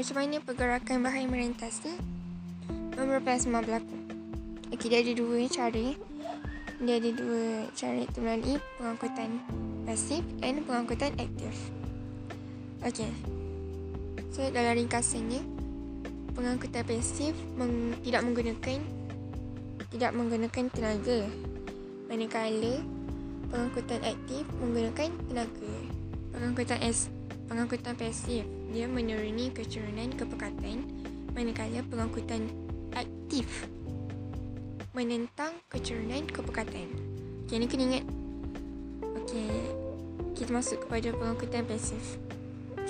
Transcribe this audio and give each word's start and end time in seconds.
macam 0.00 0.16
mana 0.16 0.40
pergerakan 0.40 1.04
bahan 1.04 1.28
merentasi 1.28 1.92
memberi 2.96 3.20
plasma 3.20 3.60
berlaku. 3.60 3.92
Okey, 4.72 4.88
dia 4.88 5.04
ada 5.04 5.12
dua 5.12 5.44
cara. 5.44 5.86
Dia 6.80 6.94
ada 6.96 7.10
dua 7.12 7.68
cara 7.76 8.00
itu 8.00 8.18
melalui 8.24 8.56
pengangkutan 8.80 9.44
pasif 9.84 10.24
dan 10.40 10.64
pengangkutan 10.64 11.12
aktif. 11.20 11.52
Okey. 12.80 13.12
So, 14.32 14.48
dalam 14.48 14.80
ringkasannya, 14.80 15.44
pengangkutan 16.32 16.80
pasif 16.88 17.36
meng- 17.60 18.00
tidak 18.00 18.24
menggunakan 18.24 18.80
tidak 19.92 20.10
menggunakan 20.16 20.64
tenaga. 20.72 21.28
Manakala 22.08 22.74
pengangkutan 23.52 24.00
aktif 24.00 24.48
menggunakan 24.64 25.12
tenaga. 25.28 25.72
Pengangkutan 26.32 26.80
S 26.88 27.12
pengangkutan 27.50 27.98
pasif 27.98 28.46
dia 28.70 28.86
menuruni 28.86 29.50
kecurunan 29.50 30.14
kepekatan 30.14 30.86
manakala 31.34 31.82
pengangkutan 31.90 32.46
aktif 32.94 33.66
menentang 34.94 35.54
kecurunan 35.70 36.26
kepekatan. 36.26 36.90
Okay, 37.46 37.62
ni 37.62 37.66
kena 37.70 37.84
ingat. 37.86 38.04
Okay, 39.22 39.50
kita 40.34 40.50
masuk 40.50 40.86
kepada 40.86 41.14
pengangkutan 41.14 41.62
pasif. 41.66 42.18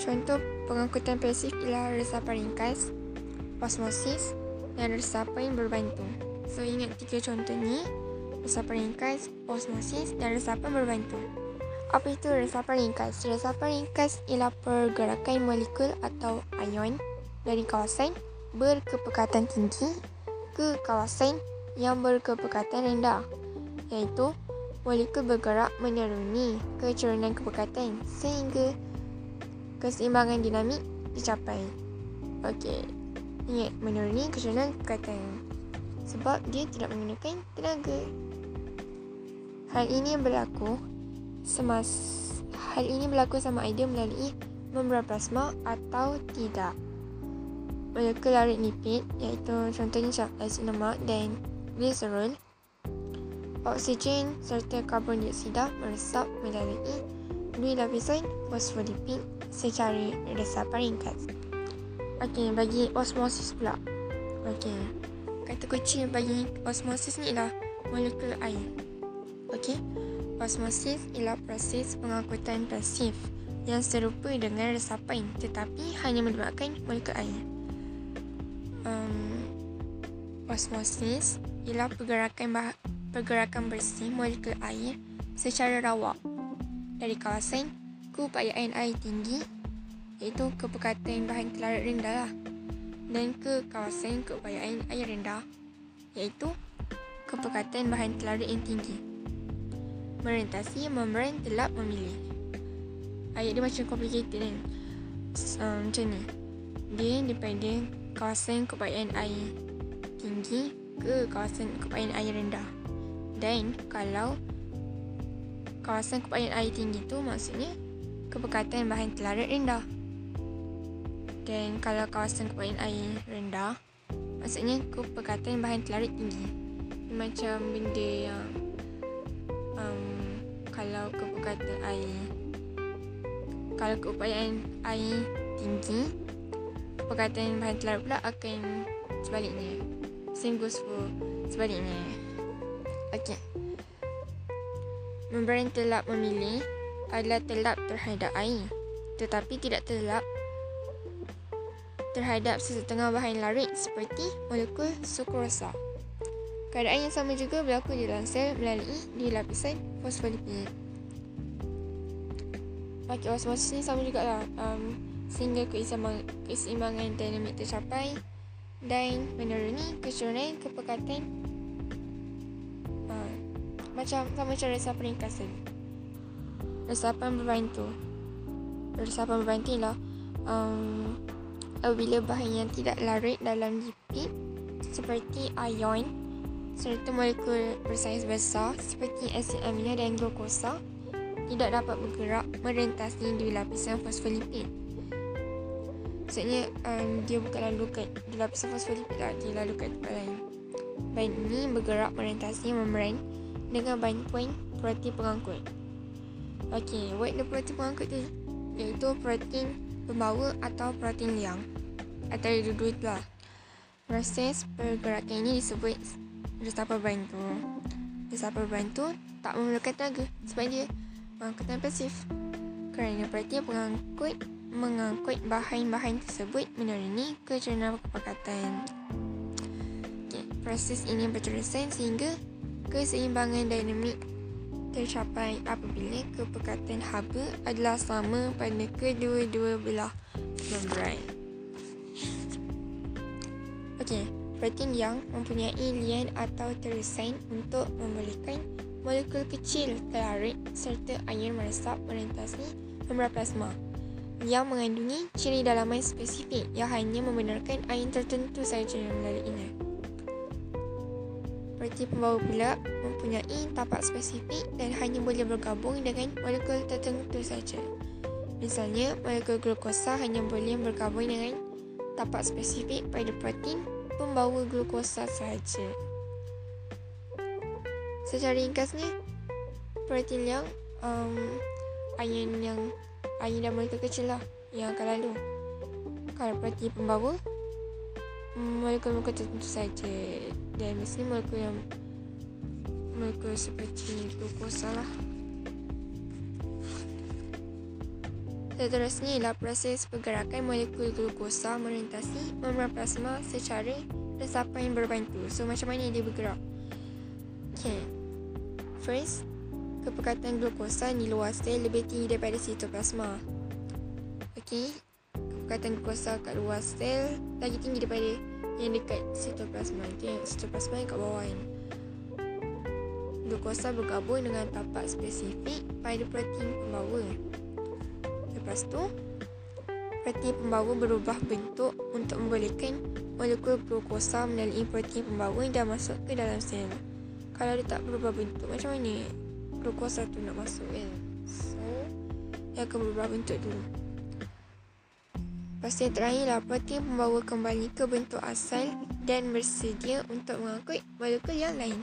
Contoh 0.01 0.41
pengangkutan 0.65 1.21
pasif 1.21 1.53
ialah 1.61 1.93
resapan 1.93 2.41
ringkas, 2.41 2.89
osmosis 3.61 4.33
dan 4.77 4.97
resapan 4.97 5.53
berbantu. 5.53 6.05
So, 6.49 6.65
ingat 6.65 6.97
tiga 6.97 7.21
contoh 7.21 7.53
ni. 7.53 7.85
Resapan 8.41 8.89
ringkas, 8.89 9.29
osmosis 9.45 10.17
dan 10.17 10.33
resapan 10.33 10.73
berbantu. 10.73 11.21
Apa 11.91 12.15
itu 12.15 12.31
resapan 12.31 12.87
ringkas? 12.87 13.27
Resapan 13.27 13.83
ringkas 13.83 14.23
ialah 14.31 14.55
pergerakan 14.63 15.43
molekul 15.43 15.91
atau 15.99 16.39
ion 16.71 16.95
dari 17.43 17.67
kawasan 17.67 18.15
berkepekatan 18.55 19.43
tinggi 19.51 19.91
ke 20.55 20.79
kawasan 20.87 21.35
yang 21.75 21.99
berkepekatan 21.99 22.87
rendah 22.87 23.27
iaitu 23.91 24.31
molekul 24.87 25.27
bergerak 25.27 25.71
menuruni 25.83 26.55
kecurunan 26.79 27.35
kepekatan 27.35 27.99
sehingga 28.07 28.71
keseimbangan 29.83 30.39
dinamik 30.39 30.79
dicapai. 31.11 31.59
Okey. 32.47 32.87
Ingat 33.51 33.71
menuruni 33.83 34.31
kecurunan 34.31 34.71
kepekatan 34.79 35.19
sebab 36.07 36.39
dia 36.55 36.63
tidak 36.71 36.95
menggunakan 36.95 37.35
tenaga. 37.59 37.99
Hal 39.75 39.85
ini 39.91 40.15
berlaku 40.15 40.90
semas 41.51 41.89
hal 42.71 42.87
ini 42.87 43.11
berlaku 43.11 43.35
sama 43.43 43.67
ada 43.67 43.83
melalui 43.83 44.31
membran 44.71 45.03
plasma 45.03 45.51
atau 45.67 46.15
tidak. 46.31 46.71
Molekul 47.91 48.31
larit 48.31 48.55
lipid 48.55 49.03
iaitu 49.19 49.75
contohnya 49.75 50.31
asid 50.39 50.63
lemak 50.63 50.95
dan 51.03 51.35
glycerol, 51.75 52.31
oksigen 53.67 54.31
serta 54.39 54.79
karbon 54.87 55.19
dioksida 55.19 55.67
meresap 55.83 56.23
melalui 56.39 57.03
dua 57.51 57.83
lapisan 57.83 58.23
fosfolipid 58.47 59.19
secara 59.51 60.15
resapan 60.39 60.95
ringkas. 60.95 61.27
Okey, 62.23 62.55
bagi 62.55 62.87
osmosis 62.95 63.51
pula. 63.59 63.75
Okey. 64.47 64.79
Kata 65.43 65.67
kunci 65.67 66.07
bagi 66.07 66.47
osmosis 66.63 67.19
ni 67.19 67.35
ialah 67.35 67.51
molekul 67.91 68.39
air. 68.39 68.63
Okey. 69.51 70.00
Osmosis 70.41 70.97
ialah 71.13 71.37
proses 71.45 71.93
pengangkutan 72.01 72.65
pasif 72.65 73.13
yang 73.69 73.85
serupa 73.85 74.33
dengan 74.33 74.73
resapan 74.73 75.21
tetapi 75.37 75.93
hanya 76.01 76.25
melibatkan 76.25 76.81
molekul 76.89 77.13
air. 77.13 77.41
Um, 78.81 79.45
osmosis 80.49 81.37
ialah 81.69 81.93
pergerakan 81.93 82.57
bah- 82.57 82.77
pergerakan 83.13 83.69
bersih 83.69 84.09
molekul 84.09 84.57
air 84.65 84.97
secara 85.37 85.77
rawak 85.77 86.17
dari 86.97 87.13
kawasan 87.13 87.69
keupayaan 88.09 88.73
air 88.73 88.97
tinggi 88.97 89.45
iaitu 90.17 90.49
kepekatan 90.57 91.29
bahan 91.29 91.53
telarat 91.53 91.85
rendah 91.85 92.13
lah 92.25 92.31
dan 93.13 93.37
ke 93.37 93.61
kawasan 93.69 94.25
keupayaan 94.25 94.81
air 94.89 95.05
rendah 95.05 95.45
iaitu 96.17 96.49
kepekatan 97.29 97.93
bahan 97.93 98.17
telarat 98.17 98.49
yang 98.49 98.65
tinggi 98.65 99.10
merentasi 100.21 100.85
membran 100.89 101.41
telap 101.41 101.73
memilih. 101.73 102.13
Ayat 103.33 103.57
dia 103.57 103.63
macam 103.63 103.83
complicated 103.89 104.39
kan. 104.41 104.55
Um, 105.63 105.79
macam 105.89 106.05
ni. 106.11 106.21
Dia 106.91 107.13
daripada 107.23 107.71
kawasan 108.13 108.67
keupayaan 108.67 109.09
air 109.15 109.47
tinggi 110.19 110.75
ke 111.01 111.25
kawasan 111.31 111.71
keupayaan 111.81 112.13
air 112.13 112.33
rendah. 112.35 112.67
Dan 113.41 113.73
kalau 113.89 114.37
kawasan 115.81 116.21
keupayaan 116.21 116.53
air 116.53 116.71
tinggi 116.75 117.01
tu 117.09 117.17
maksudnya 117.23 117.73
kepekatan 118.29 118.91
bahan 118.91 119.15
telarat 119.17 119.49
rendah. 119.49 119.83
Dan 121.47 121.81
kalau 121.81 122.05
kawasan 122.11 122.51
keupayaan 122.53 122.77
air 122.77 123.09
rendah 123.25 123.73
maksudnya 124.43 124.83
kepekatan 124.93 125.63
bahan 125.63 125.81
telarat 125.81 126.11
tinggi. 126.13 126.45
Dia 127.09 127.15
macam 127.17 127.55
benda 127.75 128.09
yang 128.31 128.60
kepekatan 131.51 131.83
air 131.83 132.17
kalau 133.75 133.95
keupayaan 133.99 134.63
air 134.87 135.19
tinggi 135.59 136.01
kepekatan 136.95 137.59
bahan 137.59 137.75
telarat 137.75 138.01
pula 138.07 138.17
akan 138.23 138.59
sebaliknya 139.27 139.83
same 140.31 140.55
goes 140.55 140.79
for 140.79 141.11
sebaliknya 141.51 141.99
ok 143.11 143.35
membran 145.35 145.67
telap 145.75 146.07
memilih 146.07 146.63
adalah 147.11 147.43
telap 147.43 147.75
terhadap 147.91 148.31
air 148.39 148.63
tetapi 149.19 149.59
tidak 149.59 149.83
telap 149.83 150.23
terhadap 152.11 152.59
sesetengah 152.59 153.11
bahan 153.11 153.39
larit 153.39 153.71
seperti 153.71 154.27
molekul 154.51 154.91
sukrosa. 154.99 155.71
Keadaan 156.71 157.07
yang 157.07 157.13
sama 157.13 157.39
juga 157.39 157.63
berlaku 157.63 157.95
di 157.95 158.03
dalam 158.07 158.27
sel 158.27 158.55
melalui 158.59 158.99
di 159.15 159.31
lapisan 159.31 159.79
fosfolipid. 160.03 160.80
Pakai 163.11 163.27
osmosis 163.35 163.75
ni 163.75 163.81
sama 163.83 164.07
juga 164.07 164.23
lah. 164.23 164.39
Um, 164.55 164.95
sehingga 165.27 165.67
keseimbangan, 165.67 167.19
dinamik 167.19 167.59
tercapai 167.59 168.15
dan 168.87 169.27
menuruni 169.35 169.99
kecurunan 169.99 170.55
kepekatan 170.63 171.27
uh, 173.11 173.33
macam 173.91 174.23
sama 174.31 174.55
cara 174.55 174.79
resapan 174.79 175.03
ringkasan. 175.11 175.51
Resapan 176.87 177.35
berbantu. 177.35 177.91
Resapan 178.95 179.43
berbantu 179.43 179.69
ialah 179.75 179.95
um, 180.47 181.19
apabila 181.83 182.23
bahan 182.23 182.63
yang 182.63 182.69
tidak 182.71 182.95
larut 183.03 183.35
dalam 183.43 183.83
lipid 183.83 184.31
seperti 184.87 185.51
ion 185.59 186.07
serta 186.79 187.11
molekul 187.11 187.75
bersaiz 187.83 188.23
besar 188.23 188.73
seperti 188.79 189.29
asid 189.35 189.59
amina 189.67 189.93
dan 189.99 190.17
glukosa 190.17 190.79
tidak 191.51 191.83
dapat 191.83 191.99
bergerak 191.99 192.45
merentasi 192.63 193.35
di 193.35 193.51
lapisan 193.51 193.99
fosfolipid. 193.99 194.63
Maksudnya 196.23 196.71
um, 196.87 197.27
dia 197.27 197.43
bukan 197.43 197.61
lalu 197.67 197.91
kat 197.91 198.07
di 198.31 198.39
lapisan 198.39 198.71
fosfolipid 198.71 199.19
lah, 199.19 199.35
dia 199.35 199.51
lalu 199.59 199.75
kat 199.75 199.91
tempat 199.91 200.11
lain. 200.15 200.35
Bahan 201.11 201.31
ini 201.51 201.59
bergerak 201.75 202.15
merentasi 202.15 202.71
membran 202.71 203.19
dengan 203.67 203.99
bantuan 203.99 204.47
protein 204.79 205.11
pengangkut. 205.11 205.59
Okey, 206.71 207.19
what 207.19 207.35
the 207.35 207.43
protein 207.43 207.75
pengangkut 207.75 208.07
tu? 208.07 208.23
Iaitu 208.79 209.11
protein 209.19 209.75
pembawa 210.07 210.55
atau 210.63 210.95
protein 210.95 211.35
liang. 211.35 211.59
Antara 212.31 212.63
dua-dua 212.63 212.95
tu 212.95 213.05
lah. 213.11 213.23
Proses 214.07 214.63
pergerakan 214.79 215.43
ini 215.43 215.59
disebut 215.59 215.99
resapan 216.63 216.99
bantu. 217.03 217.43
Resapan 218.31 218.65
bantu 218.71 219.05
tak 219.43 219.59
memerlukan 219.59 219.93
tenaga 219.99 220.23
sebab 220.47 220.65
dia 220.71 220.87
pengangkutan 221.41 221.81
pasif. 221.81 222.13
Kerana 222.93 223.25
protein 223.33 223.65
pengangkut 223.65 224.37
mengangkut 224.69 225.41
bahan-bahan 225.49 226.21
tersebut 226.21 226.69
menuruni 226.77 227.33
kecurunan 227.49 227.97
kepekatan. 227.97 228.85
Okay, 230.29 230.45
proses 230.61 231.01
ini 231.09 231.25
berterusan 231.25 231.89
sehingga 231.89 232.29
keseimbangan 232.93 233.73
dinamik 233.73 234.21
tercapai 234.93 235.57
apabila 235.65 236.21
kepekatan 236.37 237.01
haba 237.09 237.45
adalah 237.65 237.97
sama 237.97 238.53
pada 238.61 238.85
kedua-dua 239.01 239.81
belah 239.81 240.13
membran. 240.69 241.17
Okey, 243.97 244.29
protein 244.61 244.93
yang 244.93 245.25
mempunyai 245.33 245.73
lian 245.73 246.29
atau 246.37 246.69
terusan 246.85 247.33
untuk 247.49 247.89
membolehkan 247.97 248.61
molekul 249.01 249.45
kecil 249.49 249.97
telarit 250.13 250.57
serta 250.77 251.17
air 251.25 251.51
meresap 251.53 251.97
merentasi 252.05 252.61
membran 253.09 253.31
plasma. 253.33 253.69
yang 254.41 254.73
mengandungi 254.73 255.29
ciri 255.37 255.61
dalaman 255.61 256.01
spesifik 256.01 256.65
yang 256.73 256.89
hanya 256.89 257.21
membenarkan 257.21 257.77
ain 257.93 258.09
tertentu 258.09 258.65
sahaja 258.65 258.97
melaluinya. 258.97 259.69
Protein 261.77 262.09
pembawa 262.09 262.37
pula 262.41 262.71
mempunyai 263.05 263.69
tapak 263.77 264.01
spesifik 264.01 264.65
dan 264.81 264.93
hanya 264.97 265.21
boleh 265.21 265.45
bergabung 265.45 266.01
dengan 266.01 266.33
molekul 266.41 266.81
tertentu 266.89 267.41
saja. 267.45 267.77
Misalnya, 268.61 269.13
molekul 269.25 269.61
glukosa 269.61 270.17
hanya 270.17 270.41
boleh 270.45 270.77
bergabung 270.77 271.29
dengan 271.29 271.57
tapak 272.17 272.41
spesifik 272.41 273.05
pada 273.13 273.29
protein 273.41 273.81
pembawa 274.17 274.61
glukosa 274.69 275.25
sahaja. 275.25 276.10
Secara 278.31 278.55
ringkasnya, 278.55 279.11
protein 280.07 280.47
yang 280.47 280.63
um, 281.03 281.35
ion 282.15 282.63
yang 282.63 282.79
ion 283.43 283.59
dan 283.59 283.75
molekul 283.75 283.99
kecil 283.99 284.31
lah 284.31 284.39
yang 284.71 284.95
akan 284.95 285.19
lalu. 285.19 285.31
Kalau 286.39 286.55
protein 286.63 286.95
pembawa, 286.95 287.35
molekul-molekul 288.55 289.35
tertentu 289.35 289.67
saja 289.67 290.15
dan 290.79 290.95
mesti 290.95 291.27
molekul 291.27 291.59
yang 291.59 291.75
molekul 293.19 293.51
seperti 293.51 294.31
glukosa 294.39 294.87
lah. 294.95 295.09
Seterusnya 298.79 299.43
ialah 299.43 299.59
proses 299.59 300.07
pergerakan 300.07 300.71
molekul 300.71 301.11
glukosa 301.11 301.75
merentasi 301.75 302.55
membran 302.63 302.95
plasma 302.95 303.43
secara 303.43 303.91
resapan 304.39 304.87
yang 304.87 304.95
berbantu. 304.95 305.51
So, 305.51 305.67
macam 305.67 305.91
mana 305.91 306.07
dia 306.07 306.23
bergerak? 306.23 306.57
Okay. 307.75 308.10
First, 309.01 309.49
kepekatan 310.05 310.61
glukosa 310.61 311.09
di 311.09 311.25
luar 311.25 311.57
sel 311.57 311.81
lebih 311.81 312.05
tinggi 312.05 312.37
daripada 312.37 312.53
sitoplasma. 312.61 313.33
Okay. 314.53 314.93
Kepekatan 315.33 315.97
glukosa 315.97 316.37
kat 316.37 316.53
luar 316.53 316.85
sel 316.85 317.41
lagi 317.57 317.81
tinggi 317.81 318.05
daripada 318.05 318.37
yang 318.77 318.93
dekat 318.93 319.25
sitoplasma. 319.33 320.05
Itu 320.05 320.29
yang 320.29 320.45
sitoplasma 320.45 321.01
yang 321.01 321.09
kat 321.09 321.17
bawah 321.17 321.45
ni. 321.49 321.65
Glukosa 323.49 323.89
bergabung 323.89 324.45
dengan 324.45 324.69
tapak 324.69 325.09
spesifik 325.09 325.81
pada 326.05 326.21
protein 326.29 326.69
pembawa. 326.69 327.25
Lepas 328.53 328.85
tu, 328.85 329.09
protein 330.21 330.53
pembawa 330.61 330.93
berubah 330.93 331.41
bentuk 331.49 331.97
untuk 332.13 332.37
membolehkan 332.37 333.01
molekul 333.41 333.81
glukosa 333.81 334.45
melalui 334.45 334.85
protein 334.85 335.25
pembawa 335.25 335.65
dah 335.73 335.89
masuk 335.89 336.21
ke 336.29 336.37
dalam 336.37 336.61
sel. 336.61 336.85
Kalau 337.61 337.77
dia 337.77 337.85
tak 337.85 338.01
berubah 338.09 338.33
bentuk, 338.33 338.65
macam 338.65 338.89
mana 338.97 339.21
glukosa 339.85 340.25
tu 340.33 340.41
nak 340.41 340.57
masuk 340.57 340.81
kan? 340.89 341.13
So, 341.45 341.77
dia 342.73 342.89
akan 342.89 342.97
berubah 343.05 343.29
bentuk 343.29 343.61
dulu. 343.61 343.85
Lepas 345.77 345.93
yang 346.01 346.09
terakhirlah, 346.09 346.65
protein 346.65 347.05
pembawa 347.05 347.37
kembali 347.45 347.93
ke 347.93 348.09
bentuk 348.09 348.41
asal 348.41 348.89
dan 349.29 349.53
bersedia 349.53 350.25
untuk 350.33 350.57
mengangkut 350.57 351.05
molekul 351.21 351.53
yang 351.53 351.77
lain. 351.77 352.01